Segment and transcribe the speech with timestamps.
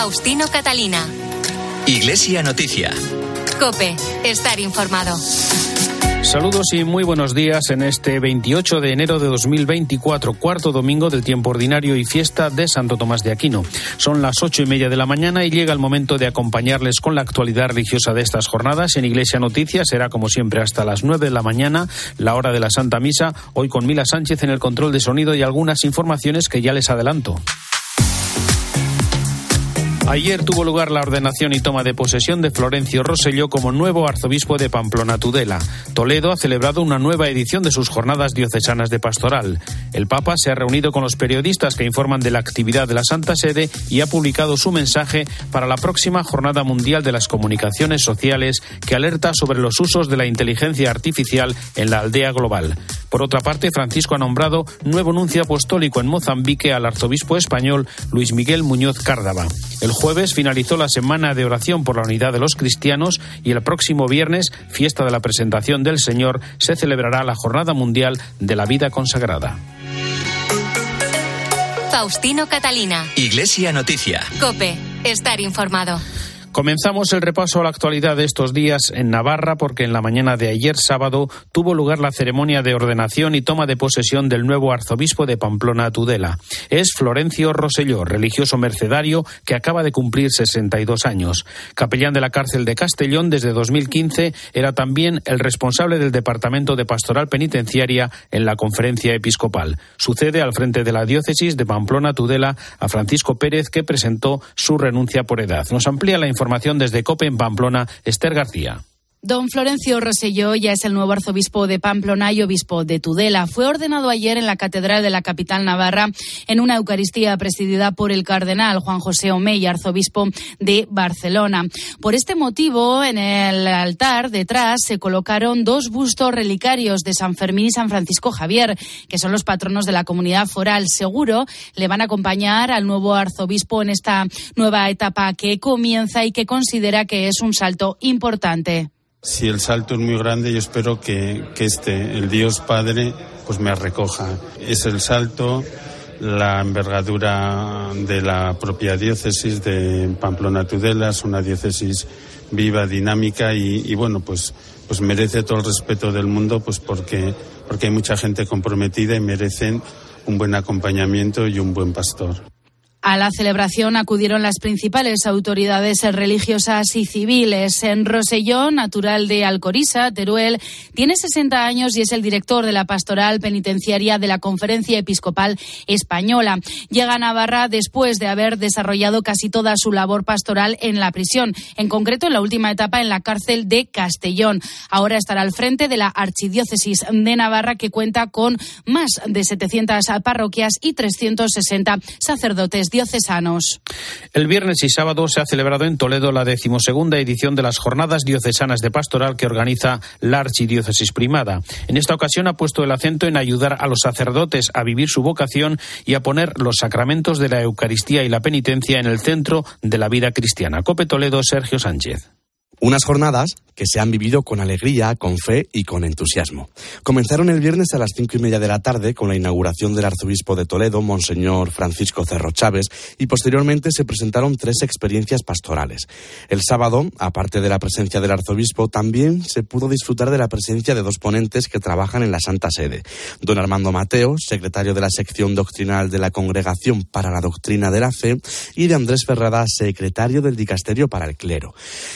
[0.00, 1.04] Faustino Catalina.
[1.84, 2.94] Iglesia Noticia.
[3.58, 5.18] Cope, estar informado.
[6.22, 11.24] Saludos y muy buenos días en este 28 de enero de 2024, cuarto domingo del
[11.24, 13.64] tiempo ordinario y fiesta de Santo Tomás de Aquino.
[13.96, 17.16] Son las ocho y media de la mañana y llega el momento de acompañarles con
[17.16, 18.94] la actualidad religiosa de estas jornadas.
[18.94, 22.60] En Iglesia Noticias será como siempre hasta las nueve de la mañana, la hora de
[22.60, 26.48] la Santa Misa, hoy con Mila Sánchez en el control de sonido y algunas informaciones
[26.48, 27.34] que ya les adelanto.
[30.08, 34.56] Ayer tuvo lugar la ordenación y toma de posesión de Florencio Rosselló como nuevo arzobispo
[34.56, 35.58] de Pamplona Tudela.
[35.92, 39.60] Toledo ha celebrado una nueva edición de sus jornadas diocesanas de pastoral.
[39.92, 43.04] El Papa se ha reunido con los periodistas que informan de la actividad de la
[43.04, 48.02] Santa Sede y ha publicado su mensaje para la próxima Jornada Mundial de las Comunicaciones
[48.02, 52.78] Sociales que alerta sobre los usos de la inteligencia artificial en la aldea global.
[53.10, 58.32] Por otra parte, Francisco ha nombrado nuevo nuncio apostólico en Mozambique al arzobispo español Luis
[58.32, 59.46] Miguel Muñoz Cárdava.
[59.80, 63.62] El jueves finalizó la semana de oración por la unidad de los cristianos y el
[63.62, 68.66] próximo viernes, fiesta de la presentación del Señor, se celebrará la Jornada Mundial de la
[68.66, 69.58] Vida Consagrada.
[71.90, 73.04] Faustino Catalina.
[73.16, 74.22] Iglesia Noticia.
[74.40, 75.98] Cope, estar informado.
[76.58, 80.36] Comenzamos el repaso a la actualidad de estos días en Navarra porque en la mañana
[80.36, 84.72] de ayer sábado tuvo lugar la ceremonia de ordenación y toma de posesión del nuevo
[84.72, 86.36] arzobispo de Pamplona Tudela.
[86.68, 91.46] Es Florencio Roselló, religioso mercedario que acaba de cumplir 62 años.
[91.76, 96.86] Capellán de la cárcel de Castellón desde 2015, era también el responsable del Departamento de
[96.86, 99.78] Pastoral Penitenciaria en la Conferencia Episcopal.
[99.96, 104.76] Sucede al frente de la diócesis de Pamplona Tudela a Francisco Pérez que presentó su
[104.76, 105.64] renuncia por edad.
[105.70, 108.87] Nos amplía la información información desde COPE en Pamplona, Esther García.
[109.20, 113.48] Don Florencio Roselló ya es el nuevo arzobispo de Pamplona y obispo de Tudela.
[113.48, 116.10] Fue ordenado ayer en la Catedral de la capital navarra
[116.46, 120.28] en una Eucaristía presidida por el cardenal Juan José Omey, arzobispo
[120.60, 121.64] de Barcelona.
[122.00, 127.66] Por este motivo, en el altar detrás se colocaron dos bustos relicarios de San Fermín
[127.66, 128.78] y San Francisco Javier,
[129.08, 130.84] que son los patronos de la comunidad foral.
[130.86, 136.30] Seguro le van a acompañar al nuevo arzobispo en esta nueva etapa que comienza y
[136.30, 138.92] que considera que es un salto importante.
[139.20, 143.12] Si el salto es muy grande, yo espero que, que este, el Dios Padre,
[143.46, 144.38] pues me recoja.
[144.60, 145.64] Es el salto,
[146.20, 152.06] la envergadura de la propia diócesis de Pamplona Tudela, es una diócesis
[152.52, 154.54] viva, dinámica y, y, bueno, pues,
[154.86, 157.34] pues merece todo el respeto del mundo, pues porque,
[157.66, 159.82] porque hay mucha gente comprometida y merecen
[160.26, 162.36] un buen acompañamiento y un buen pastor.
[163.00, 167.84] A la celebración acudieron las principales autoridades religiosas y civiles.
[167.84, 170.60] En Rosellón, natural de Alcorisa, Teruel,
[170.94, 175.60] tiene 60 años y es el director de la pastoral penitenciaria de la Conferencia Episcopal
[175.86, 176.58] Española.
[176.90, 181.54] Llega a Navarra después de haber desarrollado casi toda su labor pastoral en la prisión,
[181.76, 184.60] en concreto en la última etapa en la cárcel de Castellón.
[184.90, 188.56] Ahora estará al frente de la Archidiócesis de Navarra, que cuenta con
[188.86, 193.80] más de 700 parroquias y 360 sacerdotes diocesanos.
[194.32, 198.22] El viernes y sábado se ha celebrado en Toledo la decimosegunda edición de las Jornadas
[198.24, 201.62] Diocesanas de Pastoral que organiza la Archidiócesis Primada.
[201.86, 205.22] En esta ocasión ha puesto el acento en ayudar a los sacerdotes a vivir su
[205.22, 209.64] vocación y a poner los sacramentos de la Eucaristía y la penitencia en el centro
[209.80, 210.82] de la vida cristiana.
[210.82, 212.30] Cope Toledo, Sergio Sánchez.
[212.80, 216.68] Unas jornadas que se han vivido con alegría, con fe y con entusiasmo.
[217.04, 220.06] Comenzaron el viernes a las cinco y media de la tarde con la inauguración del
[220.06, 222.86] arzobispo de Toledo, Monseñor Francisco Cerro Chávez,
[223.18, 226.08] y posteriormente se presentaron tres experiencias pastorales.
[226.48, 230.96] El sábado, aparte de la presencia del arzobispo, también se pudo disfrutar de la presencia
[230.96, 233.04] de dos ponentes que trabajan en la Santa Sede.
[233.42, 238.00] Don Armando Mateo, secretario de la sección doctrinal de la Congregación para la Doctrina de
[238.00, 238.40] la Fe,
[238.74, 241.74] y de Andrés Ferrada, secretario del Dicasterio para el Clero.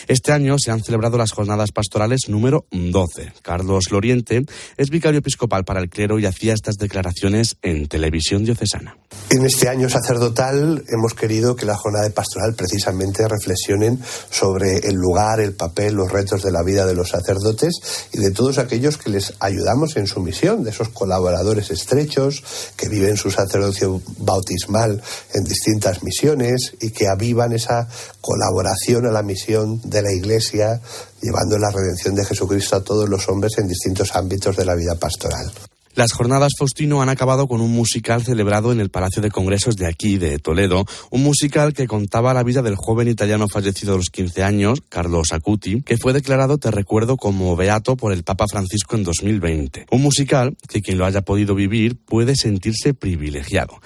[0.08, 3.32] Este año se han celebrado las jornadas pastorales número 12.
[3.42, 4.44] Carlos Loriente
[4.76, 8.96] es vicario episcopal para el clero y hacía estas declaraciones en televisión diocesana.
[9.30, 13.98] En este año sacerdotal hemos querido que la jornada de pastoral precisamente reflexionen
[14.30, 18.30] sobre el lugar, el papel, los retos de la vida de los sacerdotes y de
[18.30, 22.42] todos aquellos que les ayudamos en su misión, de esos colaboradores estrechos
[22.76, 27.88] que viven su sacerdocio bautismal en distintas misiones y que avivan esa
[28.22, 30.80] colaboración a la misión de la Iglesia,
[31.20, 34.94] llevando la redención de Jesucristo a todos los hombres en distintos ámbitos de la vida
[34.94, 35.52] pastoral.
[35.94, 39.86] Las jornadas Faustino han acabado con un musical celebrado en el Palacio de Congresos de
[39.86, 44.08] aquí, de Toledo, un musical que contaba la vida del joven italiano fallecido a los
[44.08, 48.96] 15 años, Carlos Acuti, que fue declarado, te recuerdo, como beato por el Papa Francisco
[48.96, 49.84] en 2020.
[49.90, 53.78] Un musical que quien lo haya podido vivir puede sentirse privilegiado.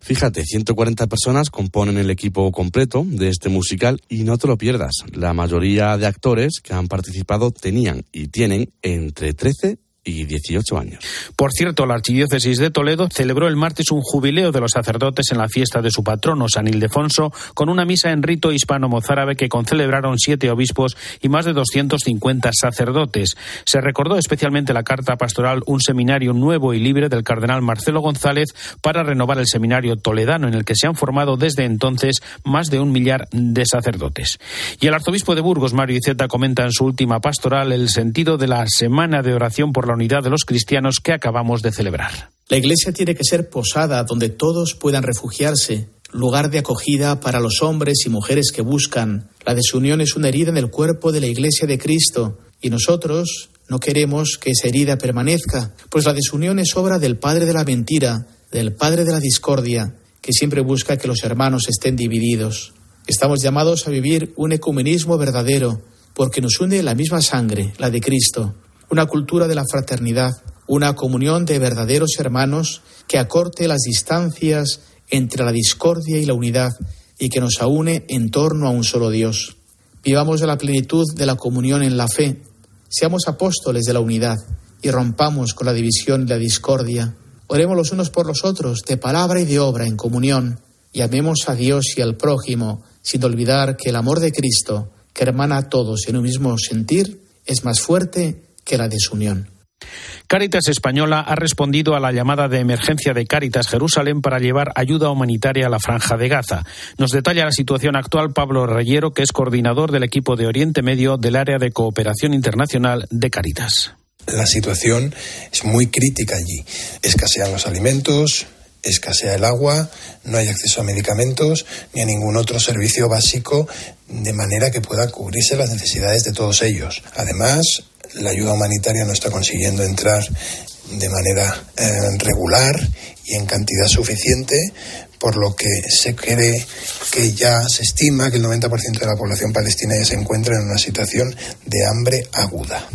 [0.00, 4.92] Fíjate, 140 personas componen el equipo completo de este musical y no te lo pierdas.
[5.14, 11.04] La mayoría de actores que han participado tenían y tienen entre 13 y 18 años.
[11.34, 15.38] Por cierto, la Archidiócesis de Toledo celebró el martes un jubileo de los sacerdotes en
[15.38, 20.18] la fiesta de su patrono, San Ildefonso, con una misa en rito hispano-mozárabe que concelebraron
[20.18, 23.36] siete obispos y más de 250 sacerdotes.
[23.64, 28.54] Se recordó especialmente la carta pastoral Un seminario nuevo y libre del cardenal Marcelo González
[28.82, 32.80] para renovar el seminario toledano, en el que se han formado desde entonces más de
[32.80, 34.38] un millar de sacerdotes.
[34.80, 38.48] Y el arzobispo de Burgos, Mario Iceta, comenta en su última pastoral el sentido de
[38.48, 42.30] la semana de oración por la unidad de los cristianos que acabamos de celebrar.
[42.48, 47.62] La Iglesia tiene que ser posada donde todos puedan refugiarse, lugar de acogida para los
[47.62, 49.30] hombres y mujeres que buscan.
[49.46, 53.48] La desunión es una herida en el cuerpo de la Iglesia de Cristo y nosotros
[53.68, 57.64] no queremos que esa herida permanezca, pues la desunión es obra del Padre de la
[57.64, 62.74] mentira, del Padre de la discordia, que siempre busca que los hermanos estén divididos.
[63.06, 65.80] Estamos llamados a vivir un ecumenismo verdadero,
[66.12, 68.54] porque nos une la misma sangre, la de Cristo
[68.94, 75.44] una cultura de la fraternidad, una comunión de verdaderos hermanos que acorte las distancias entre
[75.44, 76.70] la discordia y la unidad
[77.18, 79.56] y que nos aúne en torno a un solo Dios.
[80.04, 82.40] Vivamos de la plenitud de la comunión en la fe,
[82.88, 84.36] seamos apóstoles de la unidad
[84.80, 87.16] y rompamos con la división y la discordia.
[87.48, 90.60] Oremos los unos por los otros, de palabra y de obra en comunión,
[90.92, 95.24] y amemos a Dios y al prójimo, sin olvidar que el amor de Cristo, que
[95.24, 99.48] hermana a todos en un mismo sentir, es más fuerte que la desunión.
[100.26, 105.10] Cáritas Española ha respondido a la llamada de emergencia de Cáritas Jerusalén para llevar ayuda
[105.10, 106.64] humanitaria a la franja de Gaza.
[106.96, 111.18] Nos detalla la situación actual Pablo Reyero, que es coordinador del equipo de Oriente Medio
[111.18, 113.92] del área de cooperación internacional de Cáritas.
[114.26, 115.14] La situación
[115.52, 116.64] es muy crítica allí.
[117.02, 118.46] Escasean los alimentos,
[118.82, 119.90] escasea el agua,
[120.24, 123.68] no hay acceso a medicamentos ni a ningún otro servicio básico
[124.08, 127.02] de manera que pueda cubrirse las necesidades de todos ellos.
[127.16, 127.84] Además,
[128.14, 130.24] la ayuda humanitaria no está consiguiendo entrar
[130.90, 132.76] de manera eh, regular
[133.24, 134.56] y en cantidad suficiente,
[135.18, 136.64] por lo que se cree
[137.10, 140.64] que ya se estima que el 90% de la población palestina ya se encuentra en
[140.64, 141.34] una situación
[141.64, 142.86] de hambre aguda.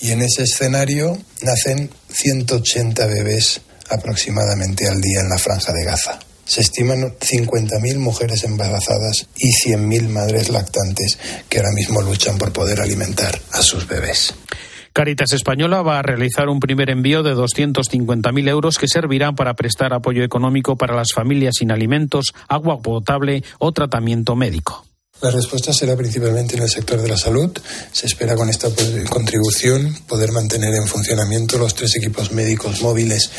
[0.00, 6.18] Y en ese escenario nacen 180 bebés aproximadamente al día en la franja de Gaza.
[6.46, 12.80] Se estiman 50.000 mujeres embarazadas y 100.000 madres lactantes que ahora mismo luchan por poder
[12.80, 14.32] alimentar a sus bebés.
[14.96, 19.92] Caritas Española va a realizar un primer envío de 250.000 euros que servirán para prestar
[19.92, 24.86] apoyo económico para las familias sin alimentos, agua potable o tratamiento médico.
[25.20, 27.50] La respuesta será principalmente en el sector de la salud.
[27.92, 28.68] Se espera con esta
[29.08, 33.30] contribución poder mantener en funcionamiento los tres equipos médicos móviles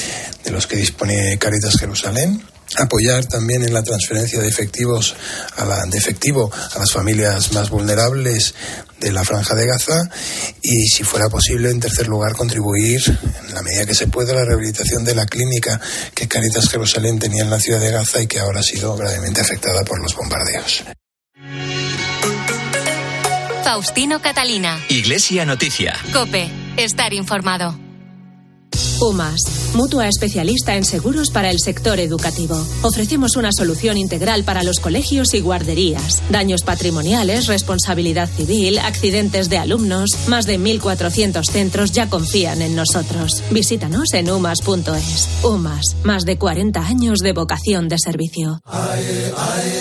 [0.43, 2.41] de los que dispone Caritas Jerusalén,
[2.75, 5.15] apoyar también en la transferencia de efectivos
[5.55, 8.53] a la, de efectivo a las familias más vulnerables
[8.99, 10.09] de la franja de Gaza
[10.61, 13.01] y si fuera posible en tercer lugar contribuir
[13.47, 15.79] en la medida que se pueda a la rehabilitación de la clínica
[16.13, 19.41] que Caritas Jerusalén tenía en la ciudad de Gaza y que ahora ha sido gravemente
[19.41, 20.83] afectada por los bombardeos.
[23.63, 24.79] Faustino Catalina.
[24.89, 25.93] Iglesia Noticia.
[26.11, 26.49] Cope.
[26.77, 27.86] Estar informado.
[29.01, 32.57] UMAS, mutua especialista en seguros para el sector educativo.
[32.81, 36.21] Ofrecemos una solución integral para los colegios y guarderías.
[36.29, 40.09] Daños patrimoniales, responsabilidad civil, accidentes de alumnos.
[40.27, 43.43] Más de 1.400 centros ya confían en nosotros.
[43.51, 45.29] Visítanos en umas.es.
[45.43, 48.61] UMAS, más de 40 años de vocación de servicio.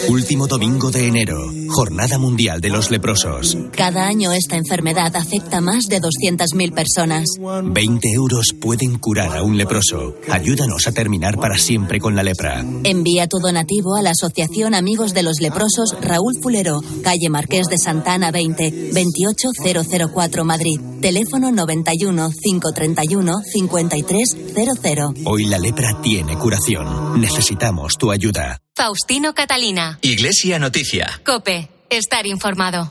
[0.08, 3.56] Último domingo de enero, Jornada Mundial de los Leprosos.
[3.72, 7.24] Cada año esta enfermedad afecta a más de 200.000 personas.
[7.64, 10.16] 20 euros pueden curar a un leproso.
[10.32, 12.64] Ayúdanos a terminar para siempre con la lepra.
[12.82, 17.78] Envía tu donativo a la Asociación Amigos de los Leprosos Raúl Fulero, calle Marqués de
[17.78, 20.80] Santana 20, 28004 Madrid.
[21.00, 25.22] Teléfono 91 531 5300.
[25.24, 27.20] Hoy la lepra tiene curación.
[27.20, 28.60] Necesitamos tu ayuda.
[28.74, 30.00] Faustino Catalina.
[30.02, 31.20] Iglesia Noticia.
[31.24, 31.75] Cope.
[31.90, 32.88] Estar informado.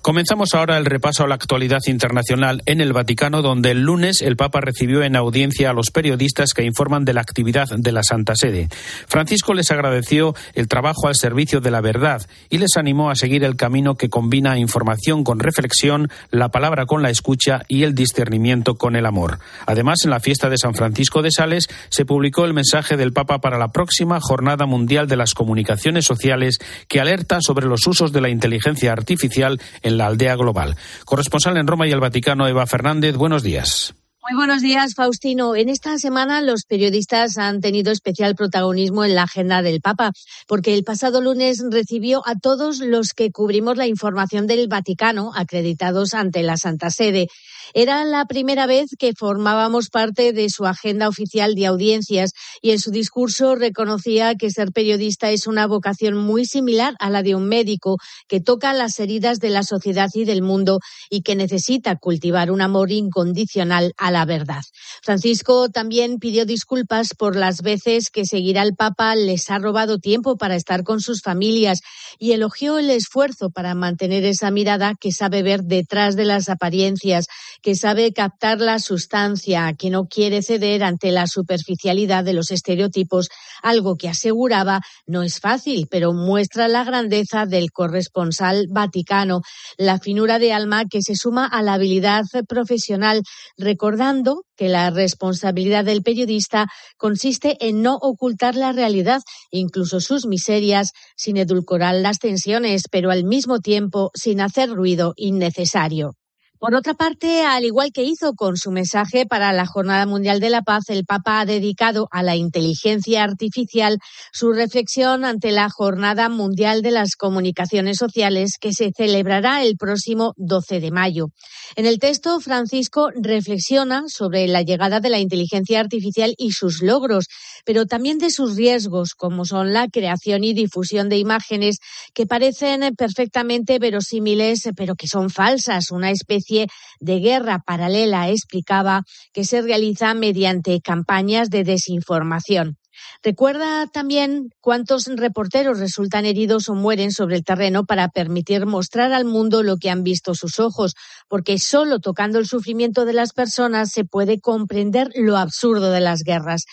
[0.00, 4.36] Comenzamos ahora el repaso a la actualidad internacional en el Vaticano, donde el lunes el
[4.36, 8.34] Papa recibió en audiencia a los periodistas que informan de la actividad de la Santa
[8.34, 8.68] Sede.
[9.06, 13.44] Francisco les agradeció el trabajo al servicio de la verdad y les animó a seguir
[13.44, 18.74] el camino que combina información con reflexión, la palabra con la escucha y el discernimiento
[18.74, 19.38] con el amor.
[19.66, 23.40] Además, en la fiesta de San Francisco de Sales se publicó el mensaje del Papa
[23.40, 26.58] para la próxima Jornada Mundial de las Comunicaciones Sociales
[26.88, 30.76] que alerta sobre los usos de la inteligencia artificial en la aldea global.
[31.04, 33.94] Corresponsal en Roma y el Vaticano, Eva Fernández, buenos días.
[34.30, 35.56] Muy buenos días, Faustino.
[35.56, 40.12] En esta semana los periodistas han tenido especial protagonismo en la agenda del Papa,
[40.46, 46.14] porque el pasado lunes recibió a todos los que cubrimos la información del Vaticano acreditados
[46.14, 47.26] ante la Santa Sede.
[47.74, 52.78] Era la primera vez que formábamos parte de su agenda oficial de audiencias y en
[52.78, 57.48] su discurso reconocía que ser periodista es una vocación muy similar a la de un
[57.48, 57.96] médico
[58.28, 62.60] que toca las heridas de la sociedad y del mundo y que necesita cultivar un
[62.60, 64.62] amor incondicional a la verdad.
[65.02, 70.36] Francisco también pidió disculpas por las veces que seguir al Papa les ha robado tiempo
[70.36, 71.80] para estar con sus familias
[72.18, 77.26] y elogió el esfuerzo para mantener esa mirada que sabe ver detrás de las apariencias
[77.60, 83.28] que sabe captar la sustancia, que no quiere ceder ante la superficialidad de los estereotipos,
[83.62, 89.42] algo que aseguraba no es fácil, pero muestra la grandeza del corresponsal vaticano,
[89.76, 93.22] la finura de alma que se suma a la habilidad profesional,
[93.56, 100.92] recordando que la responsabilidad del periodista consiste en no ocultar la realidad, incluso sus miserias,
[101.16, 106.14] sin edulcorar las tensiones, pero al mismo tiempo sin hacer ruido innecesario.
[106.62, 110.48] Por otra parte, al igual que hizo con su mensaje para la Jornada Mundial de
[110.48, 113.98] la Paz, el Papa ha dedicado a la inteligencia artificial
[114.32, 120.34] su reflexión ante la Jornada Mundial de las Comunicaciones Sociales que se celebrará el próximo
[120.36, 121.30] 12 de mayo.
[121.74, 127.26] En el texto, Francisco reflexiona sobre la llegada de la inteligencia artificial y sus logros,
[127.64, 131.78] pero también de sus riesgos, como son la creación y difusión de imágenes
[132.14, 136.51] que parecen perfectamente verosímiles, pero que son falsas, una especie
[137.00, 142.78] de guerra paralela, explicaba, que se realiza mediante campañas de desinformación.
[143.22, 149.24] Recuerda también cuántos reporteros resultan heridos o mueren sobre el terreno para permitir mostrar al
[149.24, 150.94] mundo lo que han visto sus ojos,
[151.28, 156.22] porque solo tocando el sufrimiento de las personas se puede comprender lo absurdo de las
[156.22, 156.64] guerras.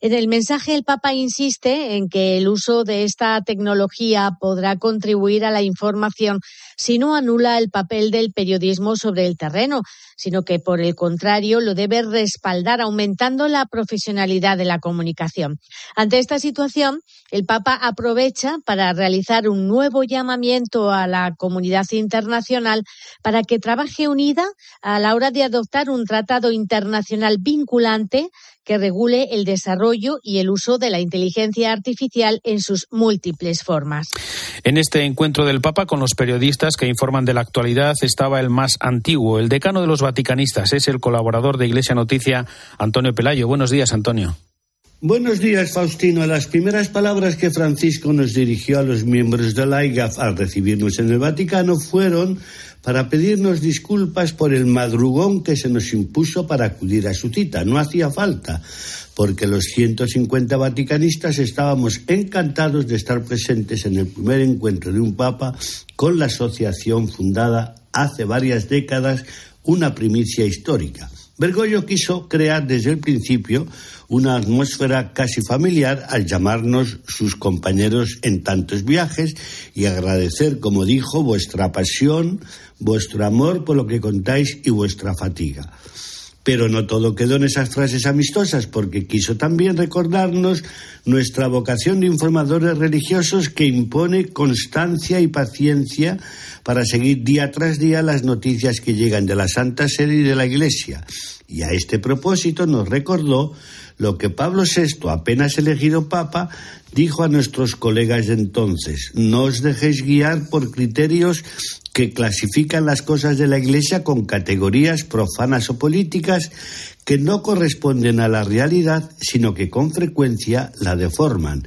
[0.00, 5.44] En el mensaje el Papa insiste en que el uso de esta tecnología podrá contribuir
[5.44, 6.38] a la información
[6.78, 9.82] si no anula el papel del periodismo sobre el terreno,
[10.16, 15.58] sino que por el contrario lo debe respaldar aumentando la profesionalidad de la comunicación.
[15.96, 22.84] Ante esta situación, el Papa aprovecha para realizar un nuevo llamamiento a la comunidad internacional
[23.22, 24.46] para que trabaje unida
[24.80, 28.30] a la hora de adoptar un tratado internacional vinculante
[28.68, 34.08] que regule el desarrollo y el uso de la inteligencia artificial en sus múltiples formas.
[34.62, 38.50] En este encuentro del Papa con los periodistas que informan de la actualidad estaba el
[38.50, 42.46] más antiguo, el decano de los vaticanistas, es el colaborador de Iglesia Noticia,
[42.78, 43.46] Antonio Pelayo.
[43.48, 44.36] Buenos días, Antonio.
[45.00, 46.26] Buenos días, Faustino.
[46.26, 50.98] Las primeras palabras que Francisco nos dirigió a los miembros de la IGAF al recibirnos
[50.98, 52.40] en el Vaticano fueron
[52.82, 57.64] para pedirnos disculpas por el madrugón que se nos impuso para acudir a su cita.
[57.64, 58.60] No hacía falta,
[59.14, 65.14] porque los 150 vaticanistas estábamos encantados de estar presentes en el primer encuentro de un
[65.14, 65.56] papa
[65.94, 69.22] con la asociación fundada hace varias décadas,
[69.62, 71.08] una primicia histórica.
[71.38, 73.66] Bergoglio quiso crear desde el principio
[74.08, 79.36] una atmósfera casi familiar al llamarnos sus compañeros en tantos viajes
[79.72, 82.40] y agradecer, como dijo, vuestra pasión,
[82.80, 85.72] vuestro amor por lo que contáis y vuestra fatiga.
[86.48, 90.64] Pero no todo quedó en esas frases amistosas, porque quiso también recordarnos
[91.04, 96.16] nuestra vocación de informadores religiosos que impone constancia y paciencia
[96.62, 100.34] para seguir día tras día las noticias que llegan de la Santa Sede y de
[100.34, 101.04] la Iglesia.
[101.50, 103.54] Y a este propósito nos recordó
[103.96, 106.50] lo que Pablo VI, apenas elegido Papa,
[106.94, 111.42] dijo a nuestros colegas de entonces, no os dejéis guiar por criterios
[111.94, 116.52] que clasifican las cosas de la Iglesia con categorías profanas o políticas
[117.04, 121.66] que no corresponden a la realidad, sino que con frecuencia la deforman.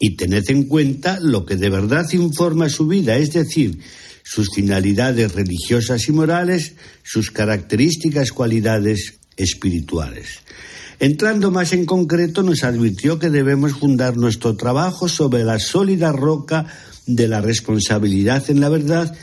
[0.00, 3.78] Y tened en cuenta lo que de verdad informa su vida, es decir,
[4.24, 10.40] sus finalidades religiosas y morales, sus características cualidades espirituales.
[10.98, 16.66] Entrando más en concreto, nos advirtió que debemos fundar nuestro trabajo sobre la sólida roca
[17.06, 19.14] de la responsabilidad en la verdad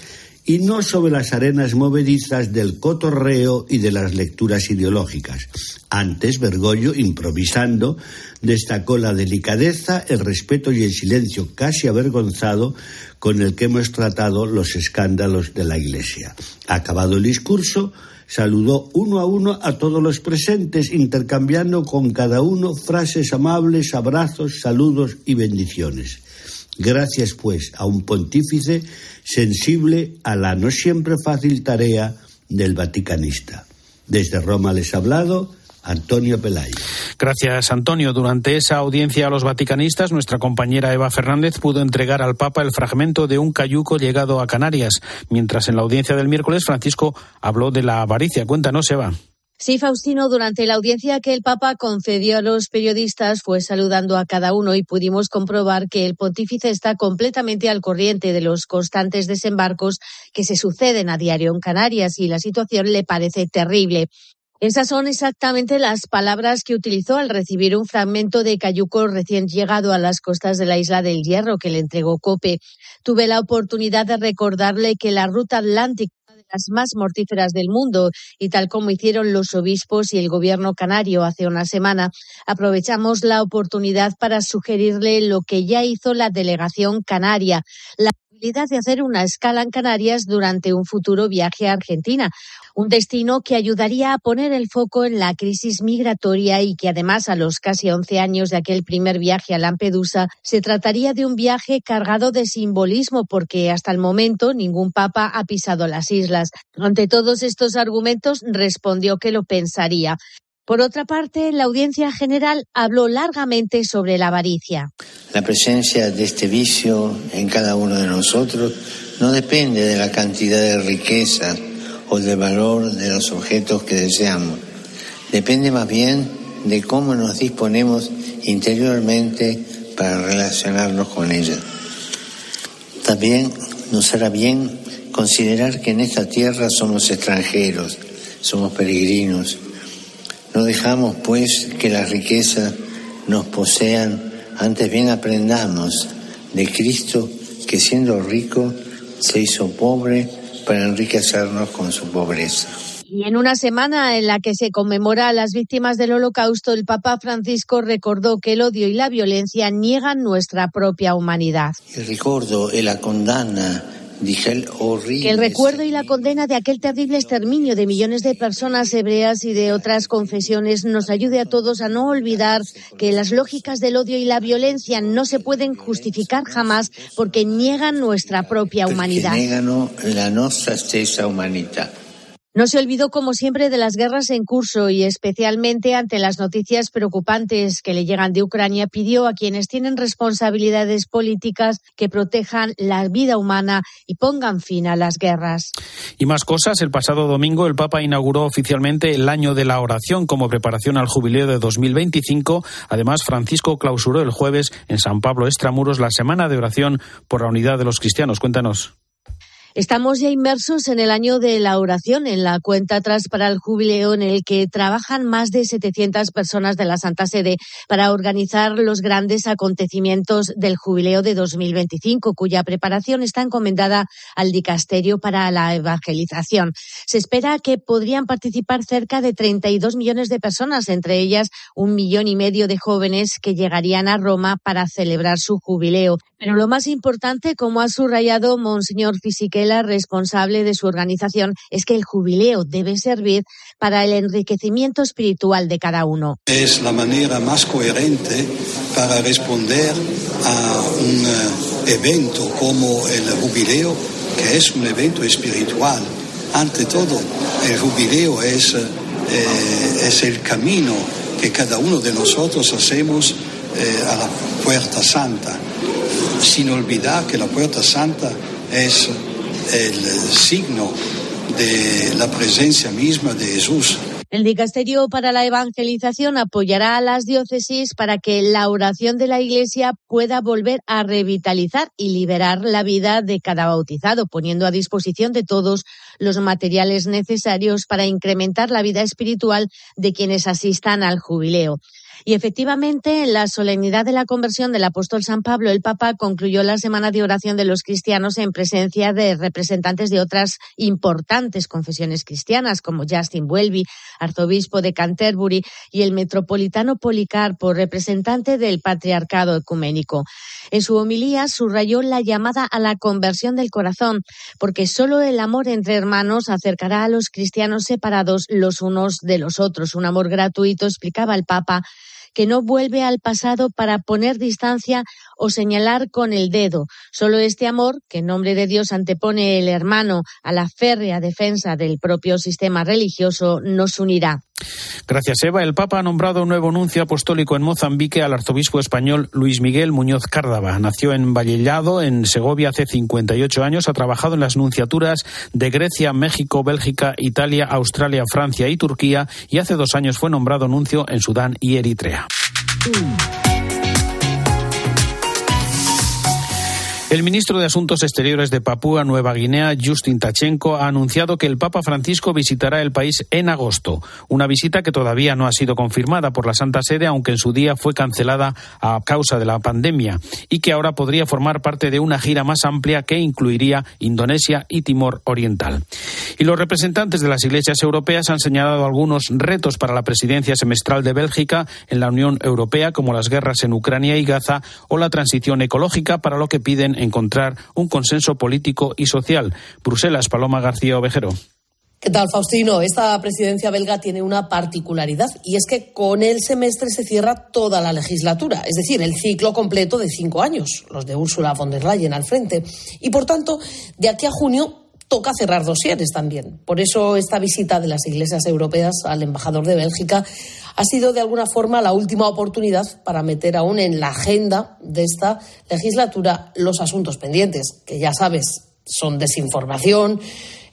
[0.48, 5.46] y no sobre las arenas movedizas del cotorreo y de las lecturas ideológicas.
[5.89, 7.98] Antes, Bergoglio, improvisando,
[8.42, 12.74] destacó la delicadeza, el respeto y el silencio casi avergonzado
[13.20, 16.34] con el que hemos tratado los escándalos de la Iglesia.
[16.68, 17.92] Acabado el discurso,
[18.25, 24.62] saludó uno a uno a todos los presentes, intercambiando con cada uno frases amables, abrazos,
[24.62, 26.20] saludos y bendiciones.
[26.79, 28.84] Gracias, pues, a un pontífice
[29.24, 32.15] sensible a la no siempre fácil tarea
[32.50, 33.65] del vaticanista.
[34.07, 35.51] Desde Roma les ha hablado
[35.84, 36.75] Antonio Pelayo.
[37.17, 38.13] Gracias, Antonio.
[38.13, 42.72] Durante esa audiencia a los vaticanistas, nuestra compañera Eva Fernández pudo entregar al Papa el
[42.72, 47.72] fragmento de un cayuco llegado a Canarias, mientras en la audiencia del miércoles Francisco habló
[47.72, 48.46] de la avaricia.
[48.46, 49.13] Cuéntanos, Eva.
[49.60, 54.26] Sí, Faustino, durante la audiencia que el Papa concedió a los periodistas fue saludando a
[54.26, 59.26] cada uno y pudimos comprobar que el pontífice está completamente al corriente de los constantes
[59.26, 59.98] desembarcos
[60.32, 64.10] que se suceden a diario en Canarias y la situación le parece terrible.
[64.60, 69.92] Esas son exactamente las palabras que utilizó al recibir un fragmento de cayuco recién llegado
[69.92, 72.60] a las costas de la isla del Hierro que le entregó Cope.
[73.04, 76.17] Tuve la oportunidad de recordarle que la ruta atlántica
[76.51, 81.24] las más mortíferas del mundo y tal como hicieron los obispos y el gobierno canario
[81.24, 82.12] hace una semana,
[82.46, 87.62] aprovechamos la oportunidad para sugerirle lo que ya hizo la delegación canaria,
[87.98, 92.30] la posibilidad de hacer una escala en Canarias durante un futuro viaje a Argentina,
[92.77, 97.27] un destino que ayudaría a poner el foco en la crisis migratoria y que además
[97.27, 101.34] a los casi 11 años de aquel primer viaje a Lampedusa se trataría de un
[101.34, 106.51] viaje cargado de simbolismo porque hasta el momento ningún papa ha pisado las islas.
[106.75, 110.15] Ante todos estos argumentos respondió que lo pensaría.
[110.63, 114.91] Por otra parte, la audiencia general habló largamente sobre la avaricia.
[115.34, 118.72] La presencia de este vicio en cada uno de nosotros
[119.19, 121.55] no depende de la cantidad de riqueza
[122.10, 124.60] o del valor de los objetos que deseamos.
[125.32, 126.28] Depende más bien
[126.66, 128.10] de cómo nos disponemos
[128.44, 129.60] interiormente
[129.96, 131.58] para relacionarnos con ella.
[133.04, 133.52] También
[133.92, 134.80] nos hará bien
[135.12, 137.98] considerar que en esta tierra somos extranjeros,
[138.42, 139.58] somos peregrinos.
[140.54, 142.74] No dejamos pues que las riquezas
[143.28, 146.08] nos posean, antes bien aprendamos
[146.54, 147.30] de Cristo
[147.68, 148.74] que siendo rico
[149.20, 150.30] se hizo pobre
[150.68, 152.68] para enriquecernos con su pobreza.
[153.10, 156.84] Y en una semana en la que se conmemora a las víctimas del holocausto, el
[156.84, 161.72] Papa Francisco recordó que el odio y la violencia niegan nuestra propia humanidad.
[161.96, 163.82] El recuerdo y la condena
[164.20, 169.44] que el recuerdo y la condena de aquel terrible exterminio de millones de personas hebreas
[169.44, 172.62] y de otras confesiones nos ayude a todos a no olvidar
[172.98, 178.00] que las lógicas del odio y la violencia no se pueden justificar jamás porque niegan
[178.00, 179.34] nuestra propia humanidad.
[182.57, 186.89] No se olvidó, como siempre, de las guerras en curso y especialmente ante las noticias
[186.89, 193.07] preocupantes que le llegan de Ucrania, pidió a quienes tienen responsabilidades políticas que protejan la
[193.09, 195.72] vida humana y pongan fin a las guerras.
[196.17, 200.25] Y más cosas, el pasado domingo el Papa inauguró oficialmente el año de la oración
[200.25, 202.65] como preparación al jubileo de 2025.
[202.89, 207.50] Además, Francisco clausuró el jueves en San Pablo Extramuros la semana de oración por la
[207.50, 208.39] unidad de los cristianos.
[208.39, 208.96] Cuéntanos.
[209.77, 213.59] Estamos ya inmersos en el año de la oración, en la cuenta atrás para el
[213.59, 218.72] jubileo en el que trabajan más de 700 personas de la Santa Sede para organizar
[218.72, 225.75] los grandes acontecimientos del jubileo de 2025, cuya preparación está encomendada al dicasterio para la
[225.75, 226.72] evangelización.
[227.05, 232.27] Se espera que podrían participar cerca de 32 millones de personas, entre ellas un millón
[232.27, 236.18] y medio de jóvenes que llegarían a Roma para celebrar su jubileo.
[236.40, 239.20] Pero lo más importante, como ha subrayado Monseñor
[239.68, 243.44] Fisichella, responsable de su organización, es que el jubileo debe servir
[243.80, 246.38] para el enriquecimiento espiritual de cada uno.
[246.46, 248.48] Es la manera más coherente
[248.96, 249.94] para responder
[250.46, 253.96] a un eh, evento como el jubileo,
[254.38, 256.01] que es un evento espiritual.
[256.53, 257.20] Ante todo,
[257.70, 260.94] el jubileo es, eh, es el camino
[261.42, 263.36] que cada uno de nosotros hacemos
[263.75, 264.27] eh, a la
[264.64, 265.58] puerta santa
[266.42, 268.32] sin olvidar que la Puerta Santa
[268.72, 269.10] es
[269.74, 270.92] el signo
[271.58, 273.98] de la presencia misma de Jesús.
[274.30, 279.40] El Dicasterio para la Evangelización apoyará a las diócesis para que la oración de la
[279.40, 285.32] Iglesia pueda volver a revitalizar y liberar la vida de cada bautizado, poniendo a disposición
[285.32, 285.86] de todos
[286.20, 291.80] los materiales necesarios para incrementar la vida espiritual de quienes asistan al jubileo.
[292.25, 296.64] Y efectivamente, en la solemnidad de la conversión del apóstol San Pablo, el Papa concluyó
[296.64, 302.24] la semana de oración de los cristianos en presencia de representantes de otras importantes confesiones
[302.24, 303.84] cristianas, como Justin Welby,
[304.20, 310.25] arzobispo de Canterbury, y el metropolitano Policarpo, representante del patriarcado ecuménico.
[310.72, 314.22] En su homilía subrayó la llamada a la conversión del corazón,
[314.60, 319.60] porque solo el amor entre hermanos acercará a los cristianos separados los unos de los
[319.60, 319.96] otros.
[319.96, 321.84] Un amor gratuito, explicaba el Papa,
[322.33, 325.03] que no vuelve al pasado para poner distancia
[325.37, 326.85] o señalar con el dedo.
[327.11, 331.75] Solo este amor, que en nombre de Dios antepone el hermano a la férrea defensa
[331.75, 334.47] del propio sistema religioso, nos unirá.
[335.07, 335.63] Gracias, Eva.
[335.63, 339.91] El Papa ha nombrado un nuevo nuncio apostólico en Mozambique al arzobispo español Luis Miguel
[339.91, 340.77] Muñoz Cárdava.
[340.79, 343.87] Nació en Vallellado, en Segovia, hace 58 años.
[343.87, 349.59] Ha trabajado en las nunciaturas de Grecia, México, Bélgica, Italia, Australia, Francia y Turquía y
[349.59, 352.27] hace dos años fue nombrado nuncio en Sudán y Eritrea.
[357.09, 361.57] El ministro de Asuntos Exteriores de Papúa Nueva Guinea, Justin Tachenko, ha anunciado que el
[361.57, 366.31] Papa Francisco visitará el país en agosto, una visita que todavía no ha sido confirmada
[366.31, 370.20] por la Santa Sede, aunque en su día fue cancelada a causa de la pandemia,
[370.50, 374.81] y que ahora podría formar parte de una gira más amplia que incluiría Indonesia y
[374.81, 375.85] Timor Oriental.
[376.37, 381.05] Y los representantes de las iglesias europeas han señalado algunos retos para la presidencia semestral
[381.05, 385.09] de Bélgica en la Unión Europea, como las guerras en Ucrania y Gaza o la
[385.09, 389.53] transición ecológica, para lo que piden encontrar un consenso político y social.
[389.83, 391.29] Bruselas, Paloma García Ovejero.
[392.00, 392.81] ¿Qué tal, Faustino?
[392.81, 397.81] Esta presidencia belga tiene una particularidad y es que con el semestre se cierra toda
[397.81, 401.83] la legislatura, es decir, el ciclo completo de cinco años, los de Ursula von der
[401.83, 402.64] Leyen al frente.
[403.00, 403.60] Y por tanto,
[403.98, 406.59] de aquí a junio toca cerrar dosieres también.
[406.65, 410.25] Por eso esta visita de las iglesias europeas al embajador de Bélgica
[410.75, 415.03] ha sido de alguna forma la última oportunidad para meter aún en la agenda de
[415.03, 415.39] esta
[415.70, 420.20] legislatura los asuntos pendientes, que ya sabes, son desinformación,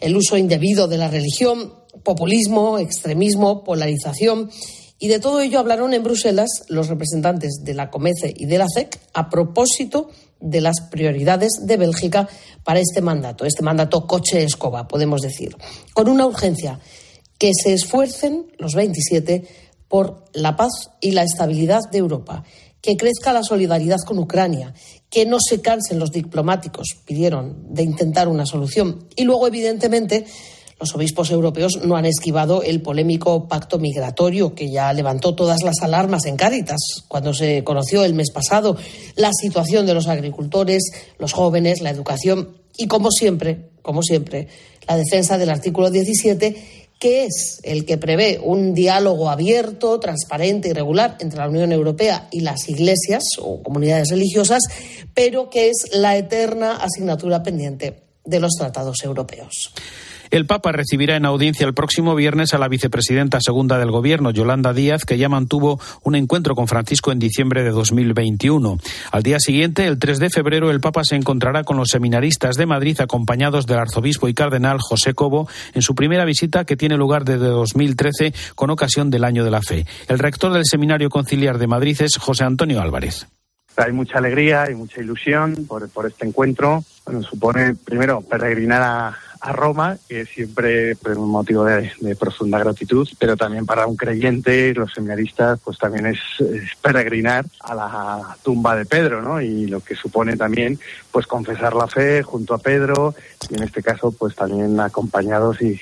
[0.01, 4.51] el uso indebido de la religión, populismo, extremismo, polarización.
[4.99, 8.67] Y de todo ello hablaron en Bruselas los representantes de la COMECE y de la
[8.73, 10.11] CEC a propósito
[10.61, 12.29] las prioridades de Bélgica
[12.63, 15.57] para este mandato, este mandato coche-escoba, podemos decir,
[15.93, 16.79] con una urgencia
[17.39, 19.47] que se esfuercen los 27
[19.89, 22.45] por la paz y la estabilidad de Europa,
[22.81, 24.75] que crezca la solidaridad con Ucrania,
[25.09, 29.09] que no se cansen los diplomáticos, pidieron, de intentar una solución.
[29.17, 30.27] Y luego, evidentemente,
[30.79, 35.81] los obispos europeos no han esquivado el polémico pacto migratorio que ya levantó todas las
[35.83, 38.77] alarmas en Cáritas cuando se conoció el mes pasado,
[39.17, 40.83] la situación de los agricultores,
[41.19, 44.49] los jóvenes, la educación y, como siempre, como siempre,
[44.89, 50.73] la defensa del artículo 17 que es el que prevé un diálogo abierto, transparente y
[50.73, 54.63] regular entre la Unión Europea y las iglesias o comunidades religiosas,
[55.13, 59.75] pero que es la eterna asignatura pendiente de los tratados europeos.
[60.35, 64.73] El Papa recibirá en audiencia el próximo viernes a la vicepresidenta segunda del Gobierno, Yolanda
[64.73, 68.79] Díaz, que ya mantuvo un encuentro con Francisco en diciembre de 2021.
[69.13, 72.67] Al día siguiente, el 3 de febrero, el Papa se encontrará con los seminaristas de
[72.67, 77.25] Madrid acompañados del arzobispo y cardenal José Cobo en su primera visita que tiene lugar
[77.25, 79.87] desde 2013 con ocasión del Año de la Fe.
[80.09, 83.29] El rector del Seminario Conciliar de Madrid es José Antonio Álvarez.
[83.77, 86.83] Hay mucha alegría y mucha ilusión por, este encuentro.
[87.05, 93.07] Bueno, supone primero peregrinar a, a Roma, que siempre pues, un motivo de, profunda gratitud,
[93.19, 96.19] pero también para un creyente, los seminaristas, pues también es,
[96.81, 99.43] peregrinar a la tumba de Pedro, ¿no?
[99.43, 100.79] Y lo que supone también,
[101.13, 103.15] pues confesar la fe junto a Pedro,
[103.51, 105.79] y en este caso, pues también acompañados y